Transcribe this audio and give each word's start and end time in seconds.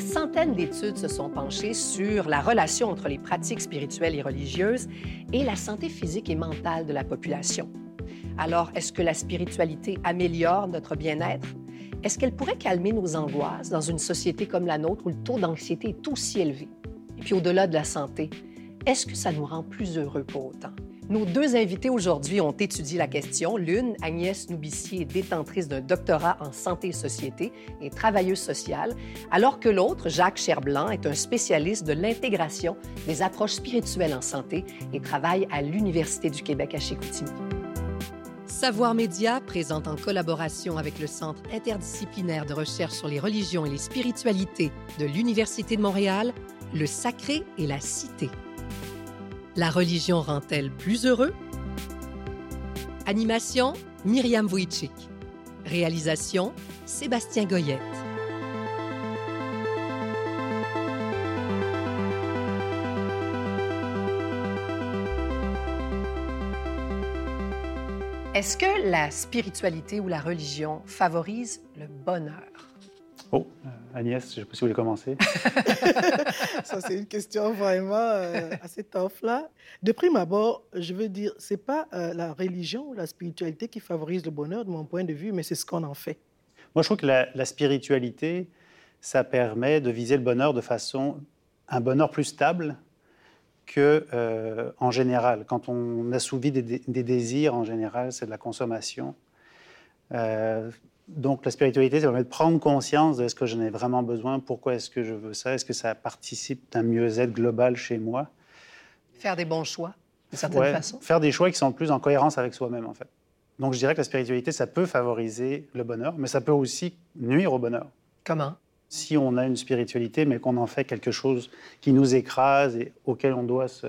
Des 0.00 0.06
centaines 0.06 0.54
d'études 0.54 0.96
se 0.96 1.08
sont 1.08 1.28
penchées 1.28 1.74
sur 1.74 2.26
la 2.26 2.40
relation 2.40 2.88
entre 2.88 3.06
les 3.06 3.18
pratiques 3.18 3.60
spirituelles 3.60 4.14
et 4.14 4.22
religieuses 4.22 4.88
et 5.30 5.44
la 5.44 5.56
santé 5.56 5.90
physique 5.90 6.30
et 6.30 6.34
mentale 6.34 6.86
de 6.86 6.94
la 6.94 7.04
population. 7.04 7.68
Alors, 8.38 8.70
est-ce 8.74 8.94
que 8.94 9.02
la 9.02 9.12
spiritualité 9.12 9.98
améliore 10.02 10.68
notre 10.68 10.96
bien-être? 10.96 11.48
Est-ce 12.02 12.18
qu'elle 12.18 12.34
pourrait 12.34 12.56
calmer 12.56 12.92
nos 12.92 13.14
angoisses 13.14 13.68
dans 13.68 13.82
une 13.82 13.98
société 13.98 14.46
comme 14.46 14.64
la 14.64 14.78
nôtre 14.78 15.04
où 15.04 15.10
le 15.10 15.22
taux 15.22 15.38
d'anxiété 15.38 15.90
est 15.90 16.08
aussi 16.08 16.40
élevé? 16.40 16.70
Et 17.18 17.20
puis 17.20 17.34
au-delà 17.34 17.66
de 17.66 17.74
la 17.74 17.84
santé, 17.84 18.30
est-ce 18.86 19.04
que 19.04 19.14
ça 19.14 19.32
nous 19.32 19.44
rend 19.44 19.62
plus 19.62 19.98
heureux 19.98 20.24
pour 20.24 20.46
autant? 20.46 20.72
Nos 21.10 21.24
deux 21.24 21.56
invités 21.56 21.90
aujourd'hui 21.90 22.40
ont 22.40 22.52
étudié 22.52 22.96
la 22.96 23.08
question. 23.08 23.56
L'une, 23.56 23.96
Agnès 24.00 24.48
Noubissier, 24.48 25.04
détentrice 25.04 25.66
d'un 25.66 25.80
doctorat 25.80 26.36
en 26.38 26.52
santé 26.52 26.88
et 26.88 26.92
société 26.92 27.52
et 27.82 27.90
travailleuse 27.90 28.38
sociale, 28.38 28.94
alors 29.32 29.58
que 29.58 29.68
l'autre, 29.68 30.08
Jacques 30.08 30.38
Cherblanc, 30.38 30.88
est 30.90 31.06
un 31.06 31.14
spécialiste 31.14 31.84
de 31.84 31.94
l'intégration 31.94 32.76
des 33.08 33.22
approches 33.22 33.54
spirituelles 33.54 34.14
en 34.14 34.20
santé 34.20 34.64
et 34.92 35.00
travaille 35.00 35.48
à 35.50 35.62
l'Université 35.62 36.30
du 36.30 36.44
Québec 36.44 36.76
à 36.76 36.78
Chicoutimi. 36.78 37.30
Savoir 38.46 38.94
Média 38.94 39.40
présente 39.40 39.88
en 39.88 39.96
collaboration 39.96 40.78
avec 40.78 41.00
le 41.00 41.08
Centre 41.08 41.42
interdisciplinaire 41.52 42.46
de 42.46 42.54
recherche 42.54 42.94
sur 42.94 43.08
les 43.08 43.18
religions 43.18 43.66
et 43.66 43.70
les 43.70 43.78
spiritualités 43.78 44.70
de 45.00 45.06
l'Université 45.06 45.76
de 45.76 45.82
Montréal, 45.82 46.32
Le 46.72 46.86
Sacré 46.86 47.42
et 47.58 47.66
la 47.66 47.80
Cité. 47.80 48.30
La 49.56 49.68
religion 49.68 50.20
rend-elle 50.20 50.70
plus 50.70 51.06
heureux? 51.06 51.34
Animation, 53.06 53.72
Myriam 54.04 54.46
Vujicic. 54.46 54.92
Réalisation, 55.66 56.52
Sébastien 56.86 57.46
Goyette. 57.46 57.80
Est-ce 68.34 68.56
que 68.56 68.88
la 68.88 69.10
spiritualité 69.10 69.98
ou 69.98 70.06
la 70.06 70.20
religion 70.20 70.82
favorise 70.86 71.60
le 71.76 71.88
bonheur? 71.88 72.69
Oh, 73.32 73.46
euh, 73.64 73.68
Agnès, 73.94 74.34
je 74.34 74.40
ne 74.40 74.44
sais 74.44 74.44
pas 74.44 74.54
si 74.54 74.60
vous 74.60 74.66
voulez 74.66 74.74
commencer. 74.74 75.16
Ça, 76.64 76.80
c'est 76.80 76.98
une 76.98 77.06
question 77.06 77.52
vraiment 77.52 77.94
euh, 77.94 78.50
assez 78.62 78.82
tough, 78.82 79.22
là. 79.22 79.48
De 79.82 79.92
prime 79.92 80.16
abord, 80.16 80.64
je 80.74 80.94
veux 80.94 81.08
dire, 81.08 81.32
ce 81.38 81.54
n'est 81.54 81.58
pas 81.58 81.86
euh, 81.92 82.12
la 82.12 82.32
religion 82.32 82.88
ou 82.88 82.94
la 82.94 83.06
spiritualité 83.06 83.68
qui 83.68 83.78
favorise 83.78 84.24
le 84.24 84.32
bonheur, 84.32 84.64
de 84.64 84.70
mon 84.70 84.84
point 84.84 85.04
de 85.04 85.12
vue, 85.12 85.30
mais 85.30 85.44
c'est 85.44 85.54
ce 85.54 85.64
qu'on 85.64 85.84
en 85.84 85.94
fait. 85.94 86.18
Moi, 86.74 86.82
je 86.82 86.88
trouve 86.88 86.98
que 86.98 87.06
la, 87.06 87.44
spiritualité, 87.44 88.48
ça 89.00 89.22
permet 89.22 89.80
de 89.80 89.90
viser 89.90 90.16
le 90.16 90.24
bonheur 90.24 90.52
de 90.52 90.60
façon, 90.60 91.20
un 91.68 91.80
bonheur 91.80 92.10
plus 92.10 92.24
stable 92.24 92.76
que 93.66 94.06
en 94.78 94.90
général. 94.90 95.44
Quand 95.46 95.68
on 95.68 96.10
assouvit 96.12 96.50
des, 96.52 96.62
des 96.86 97.02
désirs, 97.02 97.54
en 97.54 97.64
général, 97.64 98.12
c'est 98.12 98.26
de 98.26 98.30
la 98.30 98.38
consommation. 98.38 99.14
Donc 101.16 101.44
la 101.44 101.50
spiritualité, 101.50 102.00
ça 102.00 102.06
permet 102.06 102.22
de 102.22 102.28
prendre 102.28 102.60
conscience 102.60 103.16
de 103.16 103.26
ce 103.26 103.34
que 103.34 103.44
j'en 103.44 103.60
ai 103.60 103.70
vraiment 103.70 104.02
besoin, 104.02 104.38
pourquoi 104.38 104.74
est-ce 104.74 104.88
que 104.88 105.02
je 105.02 105.12
veux 105.12 105.34
ça, 105.34 105.54
est-ce 105.54 105.64
que 105.64 105.72
ça 105.72 105.94
participe 105.94 106.72
d'un 106.72 106.82
mieux-être 106.82 107.32
global 107.32 107.76
chez 107.76 107.98
moi. 107.98 108.28
Faire 109.14 109.36
des 109.36 109.44
bons 109.44 109.64
choix, 109.64 109.94
d'une 110.30 110.38
certaine 110.38 110.72
façon. 110.72 111.00
Faire 111.00 111.20
des 111.20 111.32
choix 111.32 111.50
qui 111.50 111.58
sont 111.58 111.72
plus 111.72 111.90
en 111.90 111.98
cohérence 111.98 112.38
avec 112.38 112.54
soi-même, 112.54 112.86
en 112.86 112.94
fait. 112.94 113.08
Donc 113.58 113.74
je 113.74 113.78
dirais 113.78 113.94
que 113.94 113.98
la 114.00 114.04
spiritualité, 114.04 114.52
ça 114.52 114.66
peut 114.66 114.86
favoriser 114.86 115.68
le 115.74 115.84
bonheur, 115.84 116.14
mais 116.16 116.28
ça 116.28 116.40
peut 116.40 116.52
aussi 116.52 116.94
nuire 117.16 117.52
au 117.52 117.58
bonheur. 117.58 117.86
Comment? 118.24 118.54
Si 118.88 119.16
on 119.16 119.36
a 119.36 119.44
une 119.46 119.56
spiritualité, 119.56 120.24
mais 120.24 120.38
qu'on 120.38 120.56
en 120.56 120.66
fait 120.66 120.84
quelque 120.84 121.10
chose 121.10 121.50
qui 121.80 121.92
nous 121.92 122.14
écrase 122.14 122.76
et 122.76 122.92
auquel 123.04 123.34
on 123.34 123.42
doit 123.42 123.68
se 123.68 123.88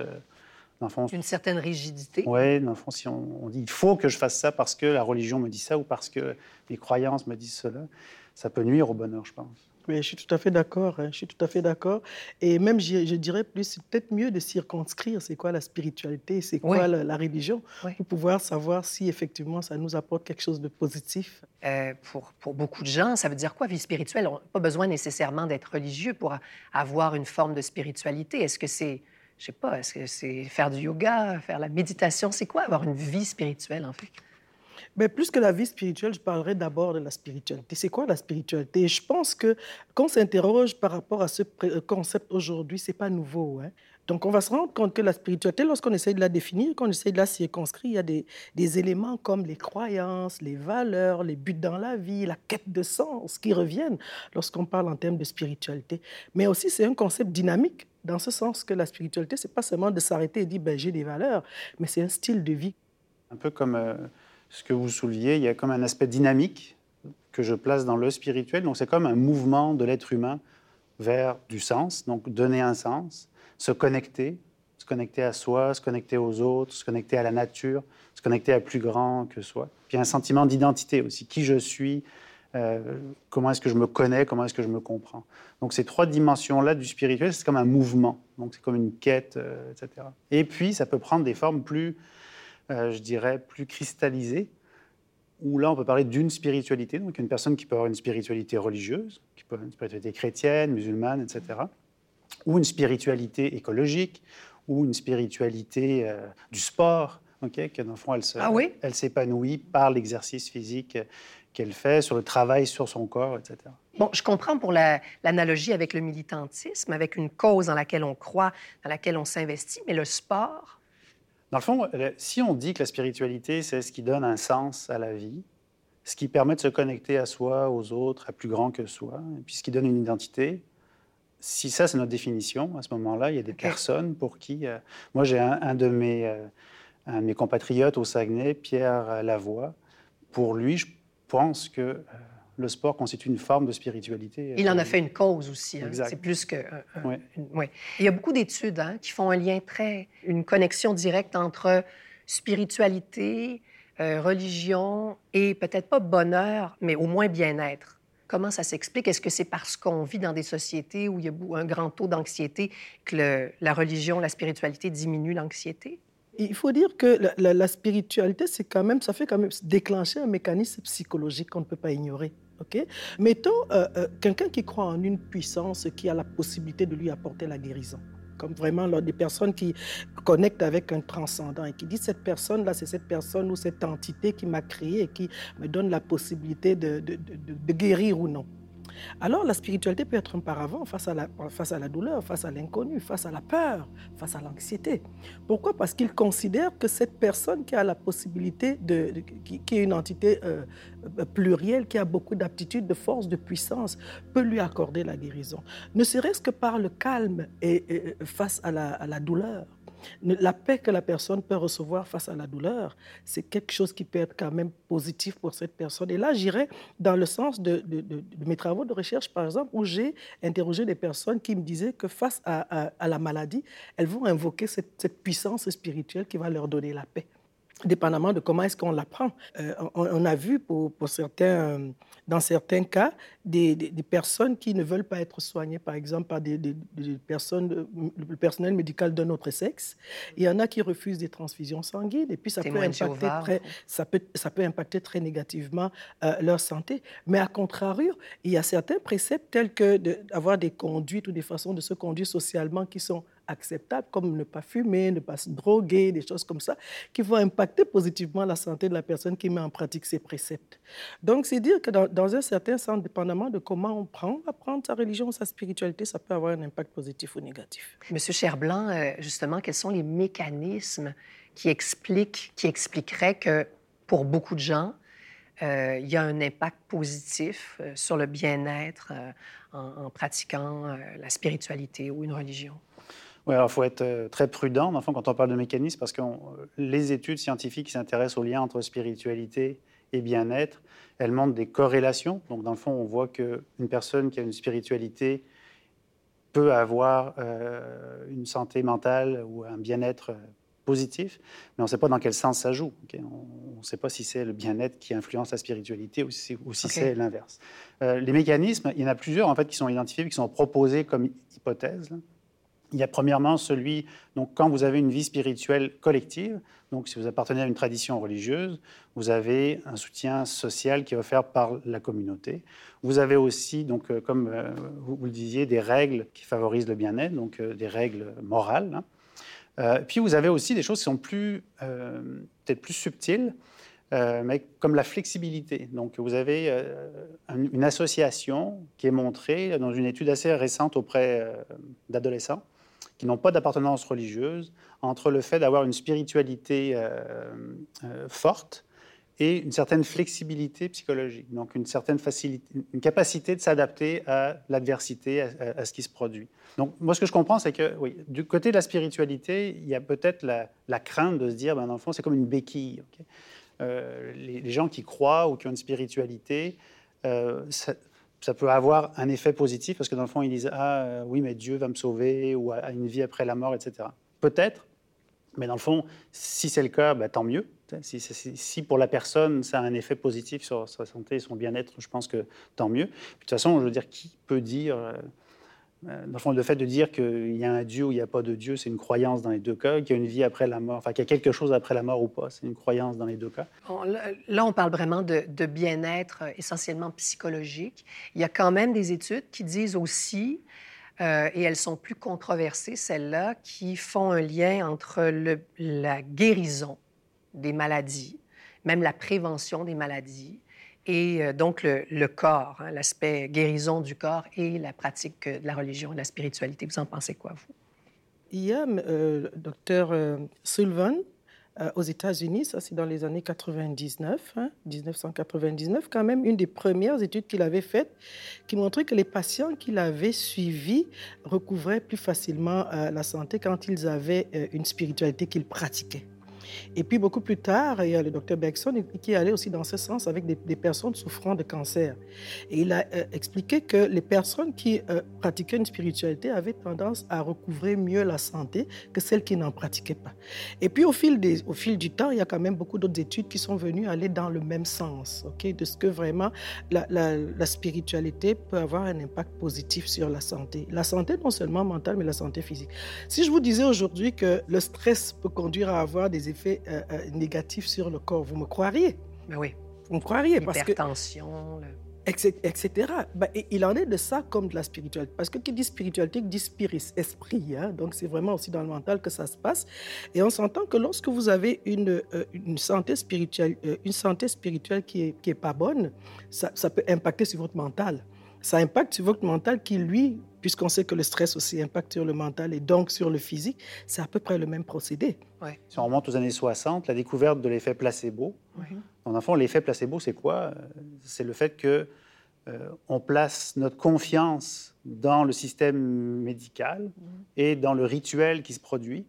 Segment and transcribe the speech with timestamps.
[1.12, 2.24] une certaine rigidité.
[2.26, 4.86] Oui, dans le fond, si on, dit il faut que je fasse ça parce que
[4.86, 6.36] la religion me dit ça ou parce que
[6.70, 7.86] les croyances me disent cela,
[8.34, 9.72] ça peut nuire au bonheur, je pense.
[9.88, 11.00] Oui, je suis tout à fait d'accord.
[11.00, 12.02] Hein, je suis tout à fait d'accord.
[12.40, 16.60] Et même, je, dirais plus, c'est peut-être mieux de circonscrire c'est quoi la spiritualité, c'est
[16.60, 17.62] quoi la, religion,
[17.96, 21.44] pour pouvoir savoir si effectivement ça nous apporte quelque chose de positif.
[21.64, 24.28] Euh, pour, pour, beaucoup de gens, ça veut dire quoi, vie spirituelle?
[24.28, 26.34] On n'a pas besoin nécessairement d'être religieux pour
[26.72, 28.42] avoir une forme de spiritualité.
[28.42, 29.02] Est-ce que c'est
[29.42, 32.30] je sais pas, est-ce que c'est faire du yoga, faire la méditation?
[32.30, 34.06] C'est quoi avoir une vie spirituelle, en fait?
[34.96, 37.74] Mais plus que la vie spirituelle, je parlerai d'abord de la spiritualité.
[37.74, 38.86] C'est quoi la spiritualité?
[38.86, 39.56] Je pense que
[39.94, 43.58] quand on s'interroge par rapport à ce euh, concept aujourd'hui, c'est pas nouveau.
[43.58, 43.72] Hein?
[44.06, 46.90] Donc, on va se rendre compte que la spiritualité, lorsqu'on essaye de la définir, qu'on
[46.90, 48.24] essaye de la circonscrire, il y a des,
[48.54, 52.84] des, éléments comme les croyances, les valeurs, les buts dans la vie, la quête de
[52.84, 53.98] sens qui reviennent
[54.36, 56.00] lorsqu'on parle en termes de spiritualité.
[56.32, 59.90] Mais aussi, c'est un concept dynamique dans ce sens que la spiritualité, c'est pas seulement
[59.90, 61.42] de s'arrêter et dire ben, j'ai des valeurs,
[61.78, 62.74] mais c'est un style de vie.
[63.30, 63.94] Un peu comme euh,
[64.50, 66.76] ce que vous souleviez, il y a comme un aspect dynamique
[67.32, 68.62] que je place dans le spirituel.
[68.62, 70.40] Donc c'est comme un mouvement de l'être humain
[70.98, 74.38] vers du sens, donc donner un sens, se connecter,
[74.78, 77.82] se connecter à soi, se connecter aux autres, se connecter à la nature,
[78.14, 79.68] se connecter à plus grand que soi.
[79.88, 82.02] Puis un sentiment d'identité aussi, qui je suis,
[82.54, 82.98] euh,
[83.30, 85.24] comment est-ce que je me connais, comment est-ce que je me comprends.
[85.60, 89.38] Donc ces trois dimensions-là du spirituel, c'est comme un mouvement, donc c'est comme une quête,
[89.38, 90.06] euh, etc.
[90.30, 91.96] Et puis ça peut prendre des formes plus,
[92.70, 94.50] euh, je dirais, plus cristallisées,
[95.40, 98.58] où là on peut parler d'une spiritualité, donc une personne qui peut avoir une spiritualité
[98.58, 101.58] religieuse, qui peut avoir une spiritualité chrétienne, musulmane, etc.,
[102.44, 104.22] ou une spiritualité écologique,
[104.68, 106.10] ou une spiritualité
[106.50, 108.50] du sport, ok, que dans le fond elle, ah
[108.82, 110.98] elle s'épanouit par l'exercice physique
[111.52, 113.58] qu'elle fait, sur le travail sur son corps, etc.
[113.98, 118.52] Bon, je comprends pour l'analogie avec le militantisme, avec une cause dans laquelle on croit,
[118.84, 120.78] dans laquelle on s'investit, mais le sport...
[121.50, 121.86] Dans le fond,
[122.16, 125.42] si on dit que la spiritualité, c'est ce qui donne un sens à la vie,
[126.04, 129.20] ce qui permet de se connecter à soi, aux autres, à plus grand que soi,
[129.38, 130.62] et puis ce qui donne une identité,
[131.40, 134.64] si ça, c'est notre définition, à ce moment-là, il y a des personnes pour qui...
[134.64, 134.78] Euh,
[135.12, 136.46] moi, j'ai un, de mes, euh,
[137.06, 139.74] mes compatriotes au Saguenay, Pierre Lavoie.
[140.30, 140.86] Pour lui, je
[141.32, 142.04] pense que euh,
[142.58, 144.54] le sport constitue une forme de spiritualité.
[144.58, 145.80] Il en a fait une cause aussi.
[145.80, 145.90] Hein.
[145.92, 146.56] C'est plus que.
[147.04, 147.66] Oui.
[147.98, 150.08] Il y a beaucoup d'études hein, qui font un lien très.
[150.24, 151.84] une connexion directe entre
[152.26, 153.62] spiritualité,
[154.00, 157.98] euh, religion et peut-être pas bonheur, mais au moins bien-être.
[158.28, 159.08] Comment ça s'explique?
[159.08, 161.90] Est-ce que c'est parce qu'on vit dans des sociétés où il y a un grand
[161.90, 162.70] taux d'anxiété
[163.04, 165.98] que la religion, la spiritualité diminue l'anxiété?
[166.38, 170.26] Il faut dire que la, spiritualité, c'est quand même, ça fait quand même déclencher un
[170.26, 172.32] mécanisme psychologique qu'on ne peut pas ignorer.
[172.60, 172.86] ok?
[173.18, 177.10] Mettons euh, euh, quelqu'un qui croit en une puissance qui a la possibilité de lui
[177.10, 177.98] apporter la guérison
[178.38, 179.72] comme vraiment des personnes qui
[180.24, 184.32] connectent avec un transcendant et qui disent cette personne-là, c'est cette personne ou cette entité
[184.32, 185.28] qui m'a créé et qui
[185.60, 188.44] me donne la possibilité de guérir ou non.
[189.20, 192.44] Alors la spiritualité peut être un paravent face à la, face à la douleur, face
[192.44, 195.02] à l'inconnu, face à la peur, face à l'anxiété.
[195.46, 195.76] Pourquoi?
[195.76, 199.12] Parce qu'il considère que cette personne qui a la possibilité, de,
[199.44, 200.64] qui, est une entité euh,
[201.18, 203.98] euh, plurielle, qui a beaucoup d'aptitudes, de force, de puissance,
[204.32, 205.62] peut lui accorder la guérison.
[205.94, 209.66] Ne serait-ce que par le calme et, face à la douleur.
[210.22, 214.04] La paix que la personne peut recevoir face à la douleur, c'est quelque chose qui
[214.04, 216.10] peut être quand même positif pour cette personne.
[216.10, 216.68] Et là, j'irais
[216.98, 217.82] dans le sens de,
[218.46, 222.08] mes travaux de recherche, par exemple, où j'ai interrogé des personnes qui me disaient que
[222.08, 223.64] face à, la maladie,
[223.96, 227.26] elles vont invoquer cette puissance spirituelle qui va leur donner la paix
[227.84, 229.32] dépendamment de comment est-ce qu'on l'apprend.
[229.58, 231.92] Euh, on, a vu pour, pour certains,
[232.32, 233.12] dans certains cas
[233.44, 236.74] des, des, personnes qui ne veulent pas être soignées, par exemple, par des, des,
[237.26, 237.86] personnes,
[238.16, 239.98] le personnel médical d'un autre sexe.
[240.38, 243.60] Il y en a qui refusent des transfusions sanguines et puis ça, peut impacter, très,
[243.86, 245.90] ça peut, ça peut impacter très négativement
[246.24, 247.02] euh, leur santé.
[247.26, 248.14] Mais à contrario,
[248.44, 251.92] il y a certains préceptes tels que d'avoir des conduites ou des façons de se
[251.92, 256.44] conduire socialement qui sont acceptables, comme ne pas fumer, ne pas se droguer, des choses
[256.44, 256.76] comme ça,
[257.12, 260.80] qui vont impacter positivement la santé de la personne qui met en pratique ces préceptes.
[261.22, 264.94] Donc, c'est dire que dans, un certain sens, dépendamment de comment on prend, apprendre sa
[264.94, 267.98] religion ou sa spiritualité, ça peut avoir un impact positif ou négatif.
[268.10, 271.14] Monsieur Cherblanc, euh, justement, quels sont les mécanismes
[271.54, 273.66] qui expliquent, qui expliqueraient que
[274.06, 274.94] pour beaucoup de gens,
[275.62, 279.12] euh, il y a un impact positif euh, sur le bien-être
[279.72, 282.74] en, en, pratiquant la spiritualité ou une religion?
[283.46, 286.22] Oui, alors il faut être très prudent, enfin, quand on parle de mécanisme, parce que
[286.78, 289.80] les études scientifiques qui s'intéressent au lien entre spiritualité
[290.12, 290.82] et bien-être,
[291.18, 292.40] elles montrent des corrélations.
[292.48, 295.44] Donc, dans le fond, on voit qu'une personne qui a une spiritualité
[296.52, 300.36] peut avoir euh, une santé mentale ou un bien-être euh,
[300.84, 301.38] positif,
[301.78, 302.92] mais on ne sait pas dans quel sens ça joue.
[303.14, 307.14] On ne sait pas si c'est le bien-être qui influence la spiritualité ou si, c'est
[307.14, 307.60] l'inverse.
[308.00, 311.04] les mécanismes, il y en a plusieurs en fait qui sont identifiés, qui sont proposés
[311.04, 312.10] comme hypothèses.
[312.92, 314.06] Il y a premièrement celui,
[314.36, 316.60] donc quand vous avez une vie spirituelle collective,
[316.92, 318.78] donc si vous appartenez à une tradition religieuse,
[319.16, 322.62] vous avez un soutien social qui est offert par la communauté.
[323.02, 326.94] Vous avez aussi, donc, euh, comme euh, vous, le disiez, des règles qui favorisent le
[326.94, 329.02] bien-être, donc euh, des règles morales.
[329.78, 330.00] Hein.
[330.06, 333.54] puis vous avez aussi des choses qui sont plus, peut-être plus subtiles,
[334.10, 335.88] mais comme la flexibilité.
[335.92, 336.70] Donc vous avez
[337.48, 341.50] une association qui est montrée dans une étude assez récente auprès
[342.10, 342.62] d'adolescents
[343.18, 347.54] qui n'ont pas d'appartenance religieuse, entre le fait d'avoir une spiritualité euh,
[348.04, 348.84] euh, forte
[349.38, 355.40] et une certaine flexibilité psychologique, donc une certaine facilité, une capacité de s'adapter à l'adversité,
[355.40, 356.48] à, ce qui se produit.
[356.76, 359.88] Donc moi, ce que je comprends, c'est que oui, du côté de la spiritualité, il
[359.88, 362.46] y a peut-être la, crainte de se dire, ben, dans le fond, c'est comme une
[362.46, 363.02] béquille.
[363.80, 366.76] Euh, les, gens qui croient ou qui ont une spiritualité,
[368.42, 371.24] ça peut avoir un effet positif parce que dans le fond, ils disent Ah euh,
[371.26, 374.08] oui, mais Dieu va me sauver ou à une vie après la mort, etc.
[374.40, 374.86] Peut-être,
[375.56, 377.66] mais dans le fond, si c'est le cas, bah, tant mieux.
[378.00, 381.92] Si, pour la personne, ça a un effet positif sur sa santé et son bien-être,
[381.98, 383.04] je pense que tant mieux.
[383.04, 385.12] de toute façon, je veux dire, qui peut dire euh,
[386.02, 388.20] dans le fond, le fait de dire qu'il y a un Dieu ou il n'y
[388.20, 390.26] a pas de Dieu, c'est une croyance dans les deux cas, qu'il y a une
[390.26, 392.50] vie après la mort, enfin qu'il y a quelque chose après la mort ou pas,
[392.50, 393.66] c'est une croyance dans les deux cas.
[394.48, 398.04] là, on parle vraiment de, bien-être euh, essentiellement psychologique.
[398.34, 400.60] Il y a quand même des études qui disent aussi,
[401.20, 405.30] euh, et elles sont plus controversées, celles-là, qui font un lien entre
[405.78, 406.98] la guérison
[407.54, 408.40] des maladies,
[408.84, 410.58] même la prévention des maladies,
[411.06, 415.74] et euh, donc le, corps, hein, l'aspect guérison du corps et la pratique de la
[415.74, 416.86] religion et de la spiritualité.
[416.86, 417.74] Vous en pensez quoi, vous?
[418.52, 421.16] Il y a euh, le docteur euh, Sullivan
[421.96, 427.22] aux États-Unis, ça c'est dans les années 99, 1999, hein, quand même, une des premières
[427.22, 428.14] études qu'il avait faites
[428.66, 431.06] qui montrait que les patients qu'il avait suivis
[431.44, 436.26] recouvraient plus facilement la santé quand ils avaient une spiritualité qu'ils pratiquaient.
[436.96, 439.70] Et puis beaucoup plus tard, il y a le docteur Bergson qui est allé aussi
[439.70, 442.16] dans ce sens avec des, personnes souffrant de cancer.
[442.70, 447.26] Et il a euh, expliqué que les personnes qui euh, pratiquaient une spiritualité avaient tendance
[447.28, 450.32] à recouvrer mieux la santé que celles qui n'en pratiquaient pas.
[450.80, 452.98] Et puis au fil, des, au fil du temps, il y a quand même beaucoup
[452.98, 456.50] d'autres études qui sont venues aller dans le même sens, ok, de ce que vraiment
[456.90, 460.86] la, la spiritualité peut avoir un impact positif sur la santé.
[460.90, 462.88] La santé non seulement mentale, mais la santé physique.
[463.28, 467.02] Si je vous disais aujourd'hui que le stress peut conduire à avoir des effets euh,
[467.10, 468.44] euh, négatifs sur le corps.
[468.44, 469.16] Vous me croiriez?
[469.48, 469.74] Mais ben oui.
[470.08, 471.80] Vous me croiriez parce que l'hypertension,
[472.26, 472.54] etc.
[472.62, 473.12] etc.
[473.34, 475.32] Ben, il en est de ça comme de la spiritualité.
[475.36, 477.76] Parce que qui dit spiritualité, dit spirit, esprit.
[477.76, 477.90] Hein?
[477.90, 479.86] Donc c'est vraiment aussi dans le mental que ça se passe.
[480.34, 485.02] Et on s'entend que lorsque vous avez une, euh, une santé spirituelle, une santé spirituelle
[485.02, 486.12] qui est, qui est pas bonne,
[486.50, 488.22] ça, ça peut impacter sur votre mental
[488.62, 492.24] ça impacte sur votre mental qui, lui, puisqu'on sait que le stress aussi impacte sur
[492.24, 495.36] le mental et donc sur le physique, c'est à peu près le même procédé.
[495.88, 498.56] Si on remonte aux années 60, la découverte de l'effet placebo.
[499.24, 500.72] En fond, l'effet placebo, c'est quoi?
[501.22, 502.08] C'est le fait que
[502.68, 507.44] euh, on place notre confiance dans le système médical mhm.
[507.56, 509.26] et dans le rituel qui se produit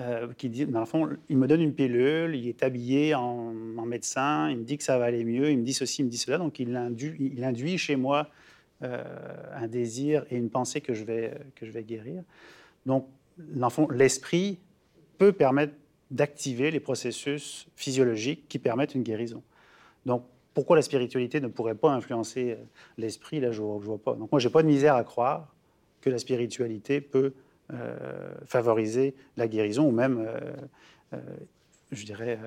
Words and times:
euh, 0.00 0.26
qui 0.36 0.48
dit, 0.48 0.66
dans 0.66 0.80
le 0.80 0.86
fond, 0.86 1.08
il 1.28 1.36
me 1.36 1.46
donne 1.46 1.60
une 1.60 1.72
pilule, 1.72 2.34
il 2.34 2.48
est 2.48 2.64
habillé 2.64 3.14
en, 3.14 3.52
médecin, 3.86 4.50
il 4.50 4.58
me 4.58 4.64
dit 4.64 4.76
que 4.76 4.82
ça 4.82 4.98
va 4.98 5.04
aller 5.04 5.22
mieux, 5.22 5.50
il 5.50 5.58
me 5.58 5.62
dit 5.62 5.72
ceci, 5.72 6.02
il 6.02 6.06
me 6.06 6.10
dit 6.10 6.18
cela, 6.18 6.38
donc 6.38 6.58
il 6.58 6.74
induit, 6.74 7.14
il 7.36 7.44
induit 7.44 7.78
chez 7.78 7.94
moi 7.94 8.26
euh, 8.26 8.43
un 8.84 9.66
désir 9.66 10.24
et 10.30 10.36
une 10.36 10.50
pensée 10.50 10.80
que 10.80 10.94
je 10.94 11.04
vais, 11.04 11.38
que 11.56 11.66
je 11.66 11.70
vais 11.70 11.82
guérir. 11.82 12.22
Donc, 12.86 13.08
l'esprit 13.90 14.58
peut 15.18 15.32
permettre 15.32 15.74
d'activer 16.10 16.70
les 16.70 16.80
processus 16.80 17.66
physiologiques 17.76 18.48
qui 18.48 18.58
permettent 18.58 18.94
une 18.94 19.02
guérison. 19.02 19.42
Donc, 20.06 20.24
pourquoi 20.52 20.76
la 20.76 20.82
spiritualité 20.82 21.40
ne 21.40 21.48
pourrait 21.48 21.74
pas 21.74 21.90
influencer 21.90 22.52
euh, 22.52 22.64
l'esprit? 22.96 23.40
Là, 23.40 23.50
je 23.50 23.60
ne 23.60 23.66
vois 23.66 23.98
pas. 23.98 24.14
Donc, 24.14 24.30
moi, 24.30 24.38
je 24.38 24.46
n'ai 24.46 24.52
pas 24.52 24.62
de 24.62 24.68
misère 24.68 24.94
à 24.94 25.02
croire 25.02 25.52
que 26.00 26.10
la 26.10 26.18
spiritualité 26.18 27.00
peut 27.00 27.32
euh, 27.72 28.34
favoriser 28.44 29.14
la 29.38 29.48
guérison 29.48 29.88
ou 29.88 29.90
même, 29.90 30.18
euh, 30.18 30.38
euh, 31.14 31.18
je 31.92 32.04
dirais, 32.04 32.38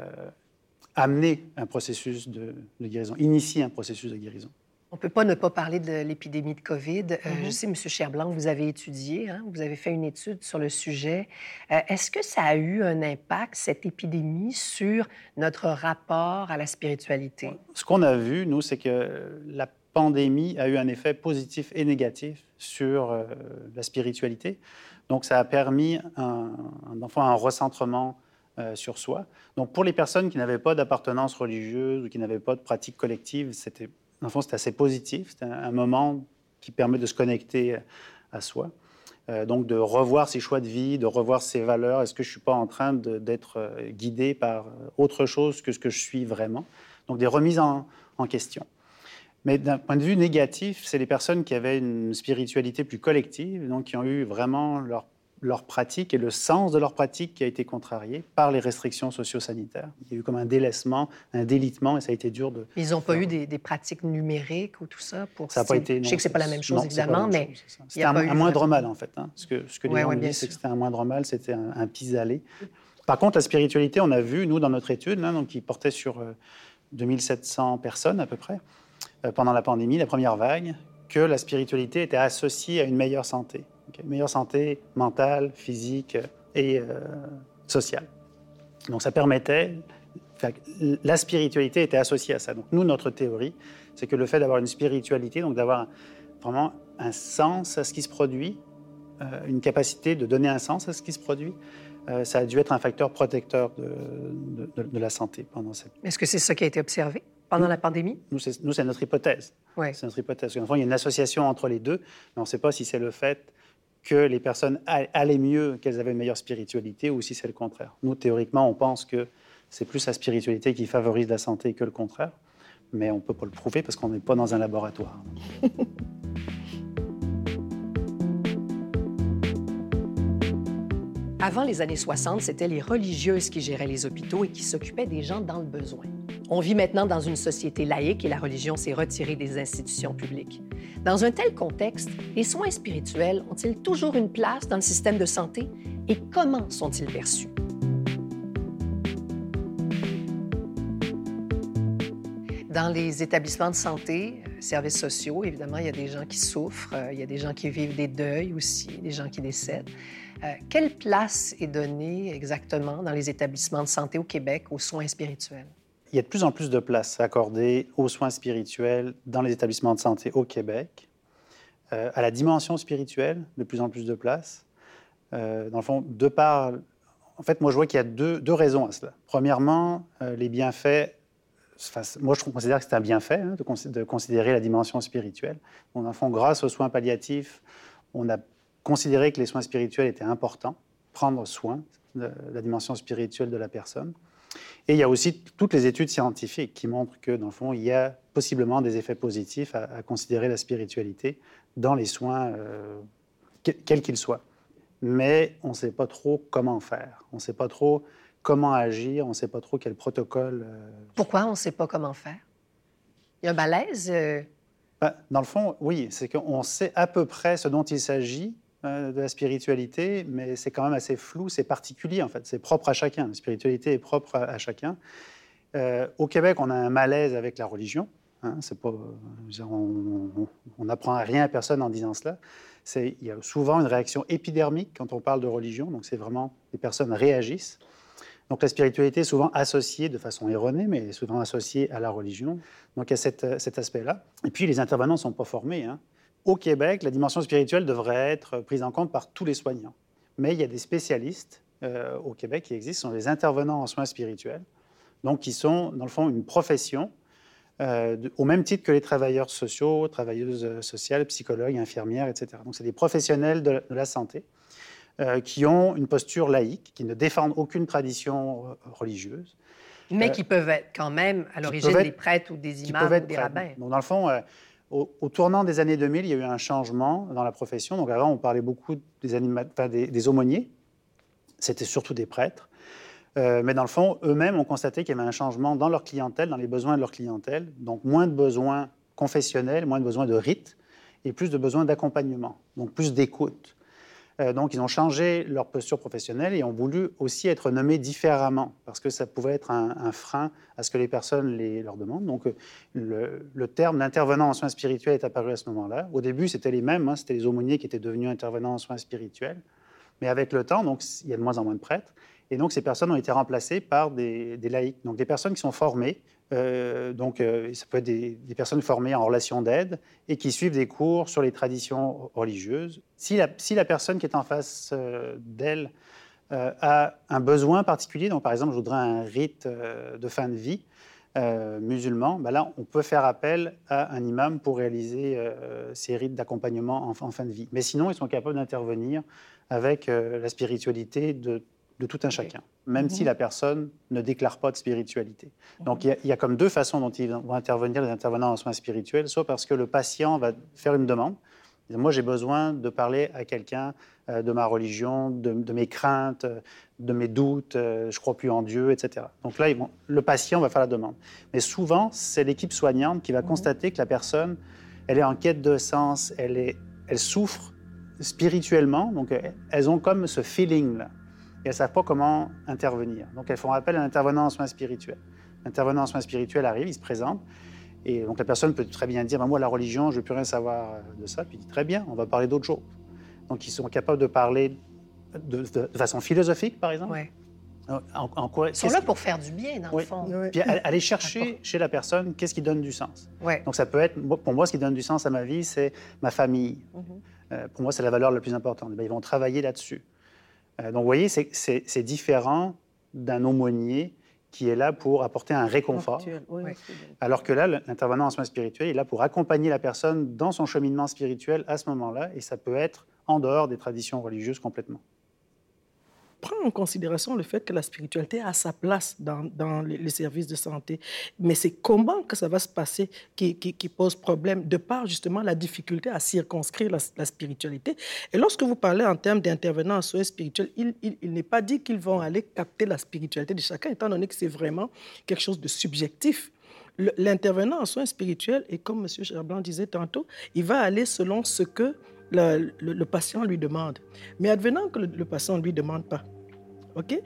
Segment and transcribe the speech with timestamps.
[0.93, 4.51] amener un processus de, guérison, initier un processus de guérison.
[4.91, 7.03] On ne peut pas ne pas parler de l'épidémie de COVID.
[7.03, 7.45] Mm-hmm.
[7.45, 7.75] je sais, M.
[7.75, 11.27] Cherblanc, vous avez étudié, hein, vous avez fait une étude sur le sujet.
[11.69, 17.51] Est-ce que ça a eu un impact, cette épidémie, sur notre rapport à la spiritualité?
[17.73, 21.83] Ce qu'on a vu, nous, c'est que la pandémie a eu un effet positif et
[21.83, 23.25] négatif sur
[23.75, 24.57] la spiritualité.
[25.09, 26.51] Donc, ça a permis un,
[26.89, 28.17] un, un recentrement
[28.59, 29.27] euh, sur soi.
[29.55, 32.97] Donc, pour les personnes qui n'avaient pas d'appartenance religieuse ou qui n'avaient pas de pratique
[32.97, 33.87] collective, c'était,
[34.41, 35.29] c'était assez positif.
[35.31, 36.25] C'était un, moment
[36.61, 37.77] qui permet de se connecter
[38.31, 38.71] à soi.
[39.29, 42.01] Euh, donc, de revoir ses choix de vie, de revoir ses valeurs.
[42.01, 44.65] Est-ce que je ne suis pas en train d'être euh, guidé par
[44.97, 46.65] autre chose que ce que je suis vraiment?
[47.07, 48.65] Donc, des remises en, en question.
[49.45, 53.67] Mais d'un point de vue négatif, c'est les personnes qui avaient une spiritualité plus collective,
[53.67, 55.05] donc qui ont eu vraiment leur,
[55.41, 59.11] leur pratique et le sens de leur pratique qui a été contrarié par les restrictions
[59.11, 59.89] socio-sanitaires.
[60.01, 62.65] Il y a eu comme un délaissement, un délitement, et ça a été dur de...
[62.75, 65.51] Ils n'ont pas eu des, pratiques numériques ou tout ça pour...
[65.51, 66.03] Ça n'a pas été...
[66.03, 67.51] Je sais que ce n'est pas la même chose, évidemment, mais...
[67.87, 69.11] C'était un, moindre mal, en fait.
[69.17, 69.29] Hein.
[69.35, 71.87] Ce que, ce que les gens disent, c'est que c'était un moindre mal, c'était un,
[71.87, 72.41] pis-aller.
[73.05, 75.91] Par contre, la spiritualité, on a vu, nous, dans notre étude, hein, donc, qui portait
[75.91, 76.21] sur
[76.93, 78.59] 2700 euh, personnes à peu près,
[79.25, 80.75] euh, pendant la pandémie, la première vague,
[81.07, 83.63] que la spiritualité était associée à une meilleure santé.
[84.03, 86.17] Meilleure santé mentale, physique
[86.55, 86.99] et euh,
[87.67, 88.07] sociale.
[88.89, 89.75] Donc ça permettait,
[91.03, 92.53] la spiritualité était associée à ça.
[92.53, 93.53] Donc nous, notre théorie,
[93.95, 95.87] c'est que le fait d'avoir une spiritualité, donc d'avoir
[96.41, 98.57] vraiment un sens à ce qui se produit,
[99.21, 101.53] euh, une capacité de donner un sens à ce qui se produit,
[102.23, 105.91] ça a dû être un facteur protecteur de, de, de la santé pendant cette...
[106.05, 108.17] Est-ce que c'est ça qui a été observé pendant la pandémie?
[108.31, 109.53] Nous, c'est notre hypothèse.
[109.75, 110.55] C'est notre hypothèse.
[110.55, 112.99] il y a une association entre les deux, mais on ne sait pas si c'est
[112.99, 113.51] le fait
[114.03, 117.95] que les personnes allaient mieux, qu'elles avaient une meilleure spiritualité, ou si c'est le contraire.
[118.03, 119.27] Nous, théoriquement, on pense que
[119.69, 122.31] c'est plus la spiritualité qui favorise la santé que le contraire,
[122.93, 125.21] mais on ne peut pas le prouver parce qu'on n'est pas dans un laboratoire.
[131.39, 135.21] Avant les années 60, c'était les religieuses qui géraient les hôpitaux et qui s'occupaient des
[135.21, 136.03] gens dans le besoin.
[136.49, 140.61] On vit maintenant dans une société laïque et la religion s'est retirée des institutions publiques.
[141.07, 145.25] Dans un tel contexte, les soins spirituels ont-ils toujours une place dans le système de
[145.25, 145.69] santé
[146.09, 147.47] et comment sont-ils perçus?
[152.69, 156.39] Dans les établissements de santé, euh, services sociaux, évidemment, il y a des gens qui
[156.39, 159.39] souffrent, euh, il y a des gens qui vivent des deuils aussi, des gens qui
[159.39, 159.89] décèdent.
[160.43, 165.07] Euh, quelle place est donnée exactement dans les établissements de santé au Québec aux soins
[165.07, 165.67] spirituels?
[166.11, 169.51] Il y a de plus en plus de place accordée aux soins spirituels dans les
[169.51, 171.09] établissements de santé au Québec,
[171.93, 174.65] euh, à la dimension spirituelle, de plus en plus de place.
[175.33, 176.73] Euh, dans le fond, de par...
[177.37, 179.13] En fait, moi, je vois qu'il y a deux, deux, raisons à cela.
[179.27, 181.13] Premièrement, euh, les bienfaits...
[182.21, 185.59] Moi, je considère que c'est un bienfait hein, de, considérer la dimension spirituelle.
[185.95, 187.61] Le fond, grâce aux soins palliatifs,
[188.15, 188.37] on a
[188.81, 190.75] considéré que les soins spirituels étaient importants,
[191.13, 191.83] prendre soin
[192.15, 194.13] de la dimension spirituelle de la personne.
[194.87, 197.73] Et il y a aussi toutes les études scientifiques qui montrent que, dans le fond,
[197.73, 201.39] il y a possiblement des effets positifs à, considérer la spiritualité
[201.75, 202.99] dans les soins, euh,
[203.63, 204.41] quels qu'ils soient.
[205.01, 207.25] Mais on ne sait pas trop comment faire.
[207.31, 208.03] On ne sait pas trop
[208.41, 209.25] comment agir.
[209.25, 210.65] On ne sait pas trop quel protocole.
[210.67, 212.39] Euh, Pourquoi on ne sait pas comment faire?
[213.41, 214.09] Il y a un malaise?
[214.11, 214.41] Euh?
[214.99, 216.07] Ben, dans le fond, oui.
[216.09, 220.55] C'est qu'on sait à peu près ce dont il s'agit, euh, de la spiritualité, mais
[220.55, 223.27] c'est quand même assez flou, c'est particulier en fait, c'est propre à chacun.
[223.27, 224.97] La spiritualité est propre à, chacun.
[225.75, 228.07] Euh, au Québec, on a un malaise avec la religion.
[228.43, 228.93] Hein, pas,
[229.63, 232.37] on n'apprend rien à personne en disant cela.
[232.95, 236.53] Il y a souvent une réaction épidermique quand on parle de religion, donc c'est vraiment
[236.71, 237.79] les personnes réagissent.
[238.51, 242.59] Donc la spiritualité est souvent associée de façon erronée, mais souvent associée à la religion.
[242.95, 244.23] Donc il cet aspect-là.
[244.45, 245.85] Et puis les intervenants ne sont pas formés.
[245.85, 245.99] Hein
[246.47, 249.93] au Québec, la dimension spirituelle devrait être prise en compte par tous les soignants.
[250.37, 253.87] Mais il y a des spécialistes euh, au Québec qui existent, sont des intervenants en
[253.87, 254.63] soins spirituels,
[255.23, 257.11] donc qui sont, dans le fond, une profession,
[257.81, 262.61] euh, au même titre que les travailleurs sociaux, travailleuses euh, sociales, psychologues, infirmières, etc.
[262.63, 264.43] Donc, c'est des professionnels de, la santé
[265.43, 269.57] qui ont une posture laïque, qui ne défendent aucune tradition religieuse.
[270.11, 273.35] Mais qui peuvent être quand même à l'origine des prêtres ou des imams ou des
[273.35, 273.71] rabbins.
[273.79, 274.29] Donc, dans le fond,
[274.89, 277.97] au, tournant des années 2000, il y a eu un changement dans la profession.
[277.97, 280.69] Donc avant, on parlait beaucoup des, aumôniers.
[281.59, 282.69] C'était surtout des prêtres.
[283.37, 286.03] Euh, mais dans le fond, eux-mêmes ont constaté qu'il y avait un changement dans leur
[286.03, 287.71] clientèle, dans les besoins de leur clientèle.
[287.77, 290.77] Donc moins de besoins confessionnels, moins de besoins de rites
[291.25, 292.59] et plus de besoins d'accompagnement.
[292.77, 293.76] Donc plus d'écoute.
[294.39, 298.75] Euh, donc, ils ont changé leur posture professionnelle et ont voulu aussi être nommés différemment,
[298.85, 302.25] parce que ça pouvait être un, frein à ce que les personnes les, leur demandent.
[302.25, 306.07] Donc, euh, le, terme d'intervenant en soins spirituels est apparu à ce moment-là.
[306.13, 308.97] Au début, c'était les mêmes, hein, c'était les aumôniers qui étaient devenus intervenants en soins
[308.97, 309.61] spirituels.
[310.21, 312.13] Mais avec le temps, donc, il y a de moins en moins de prêtres.
[312.51, 315.71] Et donc, ces personnes ont été remplacées par des, laïcs, donc des personnes qui sont
[315.71, 316.21] formées
[316.53, 320.73] euh, donc, euh, ça peut être des, personnes formées en relation d'aide et qui suivent
[320.73, 323.01] des cours sur les traditions religieuses.
[323.17, 325.91] Si la, si la personne qui est en face euh, d'elle
[326.49, 330.85] a un besoin particulier, donc par exemple, je voudrais un rite de fin de vie
[331.81, 335.37] musulman, ben là, on peut faire appel à un imam pour réaliser
[335.93, 337.67] ces rites d'accompagnement en, en, fin de vie.
[337.73, 339.23] Mais sinon, ils sont capables d'intervenir
[339.69, 341.63] avec la spiritualité de
[341.99, 343.27] de tout un chacun, même si mhm.
[343.27, 345.51] la personne ne déclare pas de spiritualité.
[345.79, 345.85] Mhm.
[345.85, 348.73] Donc il y, a comme deux façons dont ils vont intervenir, les intervenants en soins
[348.73, 351.35] spirituels, soit parce que le patient va faire une demande,
[351.89, 353.93] moi j'ai besoin de parler à quelqu'un
[354.29, 356.45] euh, de ma religion, de, mes craintes,
[356.99, 359.27] de mes doutes, euh, je crois plus en Dieu, etc.
[359.43, 359.67] Donc là,
[360.07, 361.15] le patient va faire la demande.
[361.53, 363.47] Mais souvent, c'est l'équipe soignante qui va mhm.
[363.47, 364.57] constater que la personne,
[365.07, 366.75] elle est en quête de sens, elle, est,
[367.07, 367.73] elle souffre
[368.19, 369.29] spirituellement, donc
[369.71, 371.09] elles ont comme ce feeling-là
[371.63, 373.27] elles ne savent pas comment intervenir.
[373.35, 375.17] Donc elles font appel à un intervenant en soins spirituels.
[375.65, 377.41] L'intervenant en soins spirituels arrive, il se présente,
[378.05, 380.23] et donc la personne peut très bien dire, bah, moi la religion, je ne veux
[380.23, 382.65] plus rien savoir euh, de ça, puis il dit, très bien, on va parler d'autre
[382.65, 382.79] chose.
[383.49, 384.77] Donc ils sont capables de parler
[385.35, 385.63] de,
[385.95, 387.11] façon philosophique, par exemple.
[387.11, 387.31] Ouais.
[388.13, 390.25] En, quoi, Ils sont là pour faire du bien, dans le fond.
[390.51, 393.29] Puis aller chercher chez la personne qu'est-ce qui donne du sens.
[393.65, 395.93] Donc ça peut être, pour moi, ce qui donne du sens à ma vie, c'est
[396.21, 396.83] ma famille.
[396.93, 397.03] Mhm.
[397.53, 398.93] Euh, pour moi, c'est la valeur la plus importante.
[398.93, 400.03] Ben, ils vont travailler là-dessus.
[400.81, 402.75] Euh, donc, vous voyez, c'est différent
[403.13, 404.15] d'un aumônier
[404.51, 406.23] qui est là pour apporter un réconfort.
[407.19, 410.65] Alors que là, l'intervenant en soins spirituels est là pour accompagner la personne dans son
[410.65, 415.01] cheminement spirituel à ce moment-là, et ça peut être en dehors des traditions religieuses complètement
[416.39, 420.55] prend en considération le fait que la spiritualité a sa place dans, les, services de
[420.55, 420.99] santé.
[421.39, 425.41] Mais c'est comment que ça va se passer qui, qui, pose problème, de par justement
[425.41, 427.95] la difficulté à circonscrire la, spiritualité.
[428.31, 431.81] Et lorsque vous parlez en termes d'intervenants en soins spirituels, il, il, n'est pas dit
[431.81, 434.89] qu'ils vont aller capter la spiritualité de chacun, étant donné que c'est vraiment
[435.25, 436.51] quelque chose de subjectif.
[437.17, 439.23] L'intervenant en soins spirituels, et comme M.
[439.23, 441.95] Cherblanc disait tantôt, il va aller selon ce que
[442.31, 443.99] le, le, patient lui demande.
[444.39, 446.23] Mais advenant que le, patient ne lui demande pas,
[446.95, 447.21] ok,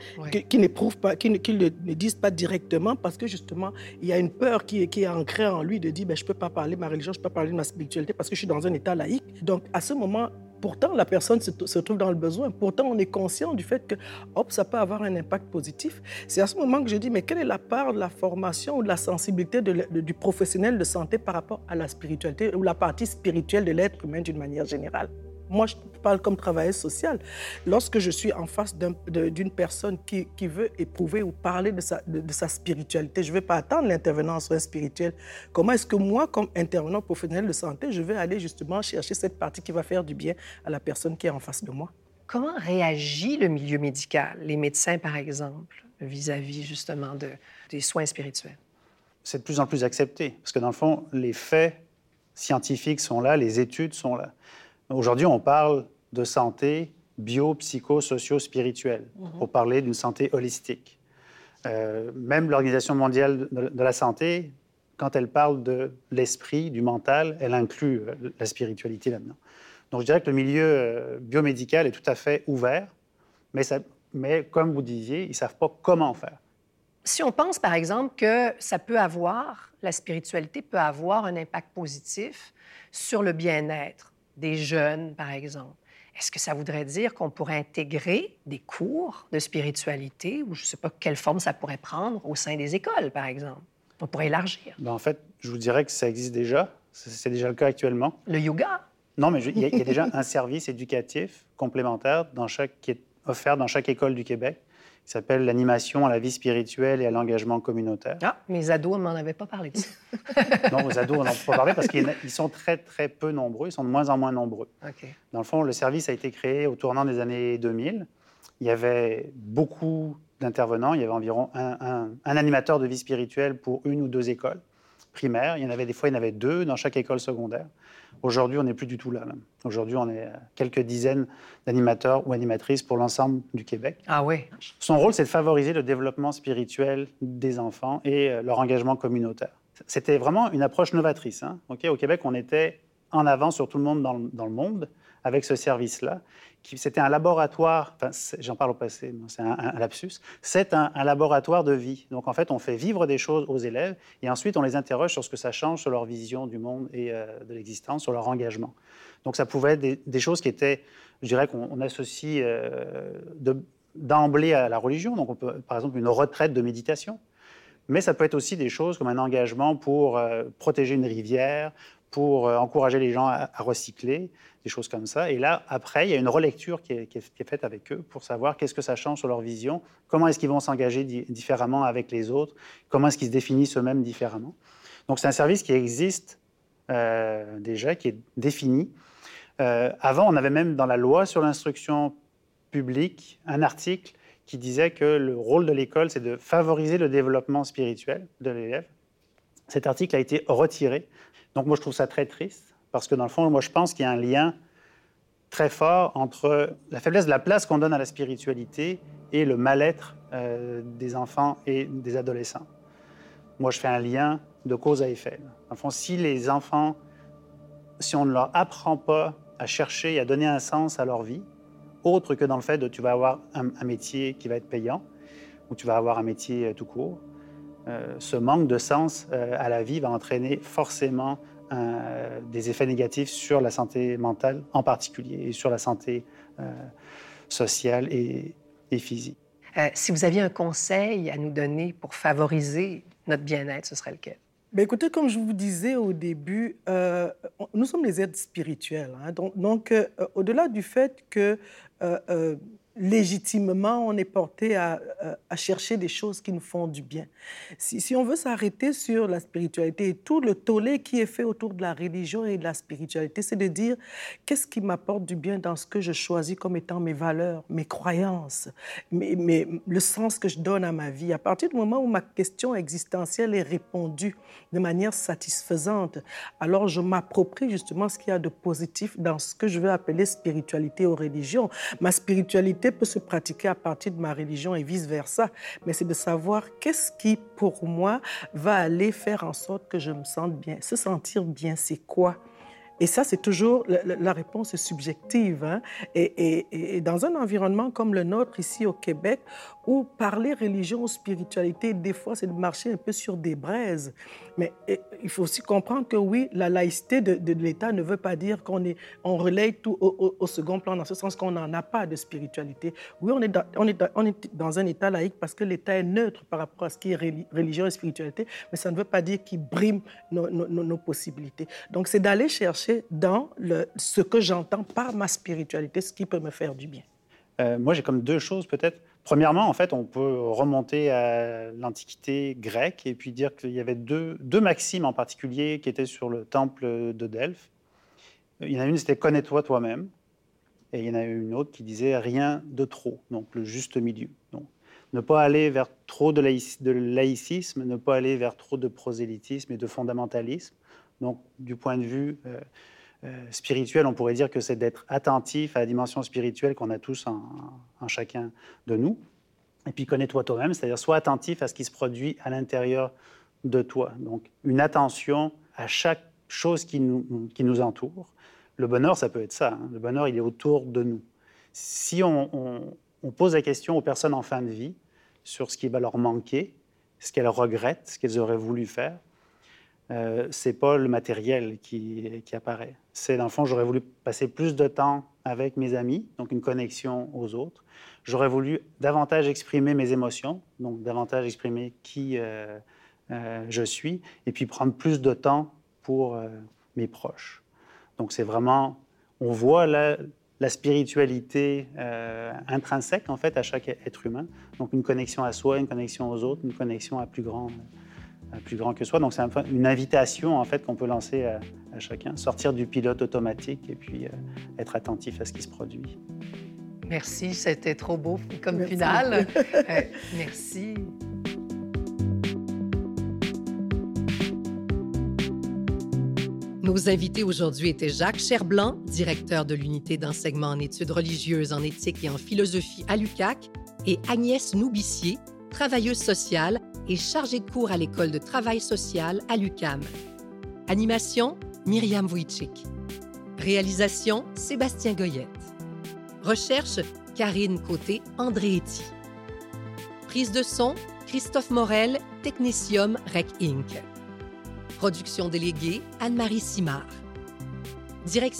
[0.47, 4.17] qui n'éprouve pas, qui ne, ne, dise pas directement parce que justement il y a
[4.17, 6.75] une peur qui, qui est ancrée en lui de dire ben, je peux pas parler
[6.75, 8.65] de ma religion, je peux pas parler de ma spiritualité parce que je suis dans
[8.67, 9.43] un état laïque.
[9.43, 10.29] Donc à ce moment
[10.61, 12.51] Pourtant, la personne se, trouve dans le besoin.
[12.51, 13.95] Pourtant, on est conscient du fait que
[14.35, 16.01] hop, ça peut avoir un impact positif.
[16.27, 18.77] C'est à ce moment que je dis, mais quelle est la part de la formation
[18.77, 22.75] ou de la sensibilité du professionnel de santé par rapport à la spiritualité ou la
[22.75, 25.09] partie spirituelle de l'être humain d'une manière générale?
[25.51, 27.19] Moi, je parle comme travailleuse sociale.
[27.65, 32.01] Lorsque je suis en face d'une personne qui, qui, veut éprouver ou parler de sa,
[32.07, 35.13] de, sa spiritualité, je ne vais pas attendre l'intervenant en soins spirituels.
[35.51, 39.37] Comment est-ce que moi, comme intervenant professionnel de santé, je vais aller justement chercher cette
[39.37, 40.33] partie qui va faire du bien
[40.65, 41.91] à la personne qui est en face de moi?
[42.31, 47.29] comment réagit le milieu médical, les médecins par exemple, vis-à-vis justement de,
[47.69, 48.57] des soins spirituels?
[49.23, 51.75] C'est de plus en plus accepté, parce que dans le fond, les faits
[52.33, 54.33] scientifiques sont là, les études sont là.
[54.93, 59.31] Aujourd'hui, on parle de santé bio, psycho, socio, spirituelle, mhm.
[59.37, 60.99] pour parler d'une santé holistique.
[61.65, 64.51] Euh, même l'Organisation mondiale de, la santé,
[64.97, 69.35] quand elle parle de l'esprit, du mental, elle inclut euh, la spiritualité là-dedans.
[69.91, 72.87] Donc je dirais que le milieu euh, biomédical est tout à fait ouvert,
[73.53, 73.79] mais, ça,
[74.13, 76.39] mais comme vous disiez, ils ne savent pas comment faire.
[77.03, 81.69] Si on pense, par exemple, que ça peut avoir, la spiritualité peut avoir un impact
[81.73, 82.53] positif
[82.91, 85.75] sur le bien-être des jeunes, par exemple,
[86.17, 90.65] est-ce que ça voudrait dire qu'on pourrait intégrer des cours de spiritualité ou je ne
[90.65, 93.61] sais pas quelle forme ça pourrait prendre au sein des écoles, par exemple?
[94.01, 94.75] On pourrait élargir.
[94.79, 96.73] Ben, en fait, je vous dirais que ça existe déjà.
[96.91, 98.19] C'est déjà le cas actuellement.
[98.25, 98.81] Le yoga?
[99.17, 103.57] Non, mais il y, a déjà un service éducatif complémentaire dans chaque, qui est offert
[103.57, 104.59] dans chaque école du Québec
[105.05, 108.17] qui s'appelle l'animation à la vie spirituelle et à l'engagement communautaire.
[108.21, 109.89] Ah, mes ados ne m'en avaient pas parlé de ça.
[110.71, 113.69] non, vos ados, on n'en a pas parlé parce qu'ils sont très, très peu nombreux.
[113.69, 114.69] Ils sont de moins en moins nombreux.
[115.33, 118.05] Dans le fond, le service a été créé au tournant des années 2000.
[118.59, 120.93] Il y avait beaucoup d'intervenants.
[120.93, 124.61] Il y avait environ un, un, animateur de vie spirituelle pour une ou deux écoles
[125.11, 125.57] primaires.
[125.57, 127.65] Il y en avait des fois, il y en avait deux dans chaque école secondaire.
[128.23, 129.25] Aujourd'hui, on n'est plus du tout là.
[129.63, 131.27] Aujourd'hui, on est quelques dizaines
[131.65, 134.03] d'animateurs ou animatrices pour l'ensemble du Québec.
[134.07, 134.45] Ah oui.
[134.79, 139.53] Son rôle, c'est de favoriser le développement spirituel des enfants et euh, leur engagement communautaire.
[139.87, 141.41] C'était vraiment une approche novatrice.
[141.41, 141.57] Hein.
[141.69, 142.79] Au Québec, on était
[143.11, 144.87] en avance sur tout le monde dans le monde
[145.23, 146.21] avec ce service-là.
[146.63, 151.71] C'était un laboratoire, enfin, j'en parle au passé, c'est un, lapsus, c'est un, laboratoire de
[151.71, 152.05] vie.
[152.11, 155.11] Donc en fait, on fait vivre des choses aux élèves et ensuite on les interroge
[155.11, 158.11] sur ce que ça change sur leur vision du monde et euh, de l'existence, sur
[158.11, 158.75] leur engagement.
[159.23, 160.83] Donc ça pouvait être des, choses qui étaient,
[161.23, 163.11] je dirais qu'on associe euh,
[163.95, 165.15] d'emblée à la religion.
[165.15, 167.19] Donc par exemple, une retraite de méditation.
[167.87, 171.71] Mais ça peut être aussi des choses comme un engagement pour euh, protéger une rivière,
[172.11, 174.29] pour euh, encourager les gens à, recycler,
[174.63, 175.31] des choses comme ça.
[175.31, 178.57] Et là, après, il y a une relecture qui est, faite avec eux pour savoir
[178.57, 182.29] qu'est-ce que ça change sur leur vision, comment est-ce qu'ils vont s'engager différemment avec les
[182.29, 182.53] autres,
[182.89, 184.53] comment est-ce qu'ils se définissent eux-mêmes différemment.
[185.07, 186.37] Donc c'est un service qui existe
[186.91, 188.91] euh, déjà, qui est défini.
[189.61, 192.13] Euh, avant, on avait même dans la loi sur l'instruction
[192.71, 194.13] publique un article
[194.45, 198.85] qui disait que le rôle de l'école, c'est de favoriser le développement spirituel de l'élève.
[199.67, 201.07] Cet article a été retiré
[201.55, 203.93] donc moi, je trouve ça très triste, parce que dans le fond, moi, je pense
[203.93, 204.55] qu'il y a un lien
[205.49, 208.99] très fort entre la faiblesse de la place qu'on donne à la spiritualité
[209.33, 212.65] et le mal-être euh, des enfants et des adolescents.
[213.59, 215.39] Moi, je fais un lien de cause à effet.
[215.69, 216.95] Dans le fond, si les enfants,
[217.99, 221.21] si on ne leur apprend pas à chercher et à donner un sens à leur
[221.21, 221.43] vie,
[222.03, 225.03] autre que dans le fait de tu vas avoir un, métier qui va être payant,
[225.69, 227.19] ou tu vas avoir un métier euh, tout court,
[227.87, 231.39] euh, ce manque de sens euh, à la vie va entraîner forcément
[231.71, 236.23] euh, des effets négatifs sur la santé mentale en particulier et sur la santé
[237.49, 238.53] sociale et,
[238.99, 239.37] physique.
[239.95, 244.37] si vous aviez un conseil à nous donner pour favoriser notre bien-être, ce serait lequel?
[244.73, 246.77] Ben écoutez, comme je vous disais au début,
[247.73, 249.15] nous sommes les êtres spirituels.
[249.23, 249.31] Hein.
[249.55, 249.93] donc,
[250.35, 251.57] au-delà du fait que
[253.01, 255.01] légitimement, on est porté à,
[255.55, 257.25] chercher des choses qui nous font du bien.
[257.77, 261.73] Si, on veut s'arrêter sur la spiritualité et tout le tollé qui est fait autour
[261.73, 263.97] de la religion et de la spiritualité, c'est de dire
[264.45, 267.85] qu'est-ce qui m'apporte du bien dans ce que je choisis comme étant mes valeurs, mes
[267.85, 268.69] croyances,
[269.11, 271.33] mais le sens que je donne à ma vie?
[271.33, 274.35] À partir du moment où ma question existentielle est répondue
[274.71, 276.19] de manière satisfaisante,
[276.59, 279.89] alors je m'approprie justement ce qu'il y a de positif dans ce que je veux
[279.89, 281.69] appeler spiritualité ou religion.
[281.99, 285.49] Ma spiritualité peut se pratiquer à partir de ma religion et vice-versa,
[285.85, 288.21] mais c'est de savoir qu'est-ce qui, pour moi,
[288.53, 290.77] va aller faire en sorte que je me sente bien.
[290.81, 292.37] Se sentir bien, c'est quoi?
[293.01, 295.63] Et ça, c'est toujours, la, réponse subjective.
[295.63, 295.81] Hein.
[296.13, 299.41] Et, dans un environnement comme le nôtre, ici au Québec,
[299.87, 304.13] où parler religion ou spiritualité, des fois, c'est de marcher un peu sur des braises.
[304.57, 304.73] Mais
[305.23, 308.83] il faut aussi comprendre que oui, la laïcité de, l'État ne veut pas dire qu'on
[308.83, 312.15] est, on relaye tout au, second plan, dans ce sens qu'on n'en a pas de
[312.15, 312.93] spiritualité.
[313.21, 315.93] Oui, on est, dans, on, est on est dans un État laïque parce que l'État
[315.93, 319.03] est neutre par rapport à ce qui est religion et spiritualité, mais ça ne veut
[319.03, 321.67] pas dire qu'il brime nos, nos, nos possibilités.
[321.89, 326.39] Donc, c'est d'aller chercher dans le, ce que j'entends par ma spiritualité, ce qui peut
[326.39, 327.03] me faire du bien.
[327.59, 329.01] Euh, moi, j'ai comme deux choses peut-être.
[329.23, 333.95] Premièrement, en fait, on peut remonter à l'Antiquité grecque et puis dire qu'il y avait
[333.95, 337.69] deux, deux, maximes en particulier qui étaient sur le temple de Delphes.
[338.61, 340.09] Il y en a une, c'était connais-toi toi-même.
[340.93, 343.95] Et il y en a une autre qui disait rien de trop, donc le juste
[343.97, 344.27] milieu.
[344.51, 344.65] Donc,
[345.13, 349.77] ne pas aller vers trop de, laïcisme, ne pas aller vers trop de prosélytisme et
[349.77, 350.75] de fondamentalisme.
[351.19, 352.59] Donc, du point de vue euh,
[353.51, 357.27] spirituel, on pourrait dire que c'est d'être attentif à la dimension spirituelle qu'on a tous
[357.27, 358.51] en, chacun
[358.87, 359.17] de nous.
[359.87, 363.11] Et puis, connais-toi toi-même, c'est-à-dire sois attentif à ce qui se produit à l'intérieur
[363.63, 364.13] de toi.
[364.17, 368.27] Donc, une attention à chaque chose qui nous, entoure.
[368.77, 369.73] Le bonheur, ça peut être ça.
[369.73, 369.89] Hein.
[369.91, 371.21] Le bonheur, il est autour de nous.
[371.73, 372.49] Si on,
[373.37, 374.95] pose la question aux personnes en fin de vie
[375.43, 376.73] sur ce qui va leur manquer,
[377.19, 379.17] ce qu'elles regrettent, ce qu'elles auraient voulu faire,
[380.11, 382.95] euh, c'est pas le matériel qui, apparaît.
[383.13, 386.59] C'est, dans le fond, j'aurais voulu passer plus de temps avec mes amis, donc une
[386.59, 387.85] connexion aux autres.
[388.25, 392.77] J'aurais voulu davantage exprimer mes émotions, donc davantage exprimer qui euh,
[393.31, 396.37] euh, je suis, et puis prendre plus de temps pour
[396.95, 397.63] mes proches.
[398.17, 398.99] Donc c'est vraiment,
[399.39, 400.17] on voit la,
[400.59, 401.87] la spiritualité
[402.67, 404.47] intrinsèque en fait à chaque être humain.
[404.79, 407.69] Donc une connexion à soi, une connexion aux autres, une connexion à plus grand,
[408.59, 409.19] plus grand que soi.
[409.19, 411.59] Donc c'est une invitation en fait qu'on peut lancer à,
[411.99, 414.27] chacun, sortir du pilote automatique et puis
[414.77, 416.19] être attentif à ce qui se produit.
[417.09, 419.45] Merci, c'était trop beau comme finale.
[420.37, 420.95] merci.
[426.83, 432.23] Nos invités aujourd'hui étaient Jacques Cherblanc, directeur de l'unité d'enseignement en études religieuses, en éthique
[432.23, 433.69] et en philosophie à l'UCAC,
[434.07, 435.37] et Agnès Noubissier,
[435.69, 440.01] travailleuse sociale et chargée de cours à l'école de travail social à l'UCAM.
[440.87, 442.85] Animation, Myriam Wojcik.
[443.57, 445.47] Réalisation, Sébastien Goyette.
[446.43, 446.99] Recherche,
[447.35, 448.81] Karine Côté, André
[450.27, 450.95] Prise de son,
[451.27, 454.03] Christophe Morel, Technicium Rec Inc.
[454.97, 457.07] Production déléguée, Anne-Marie Simard.
[458.25, 458.51] Direction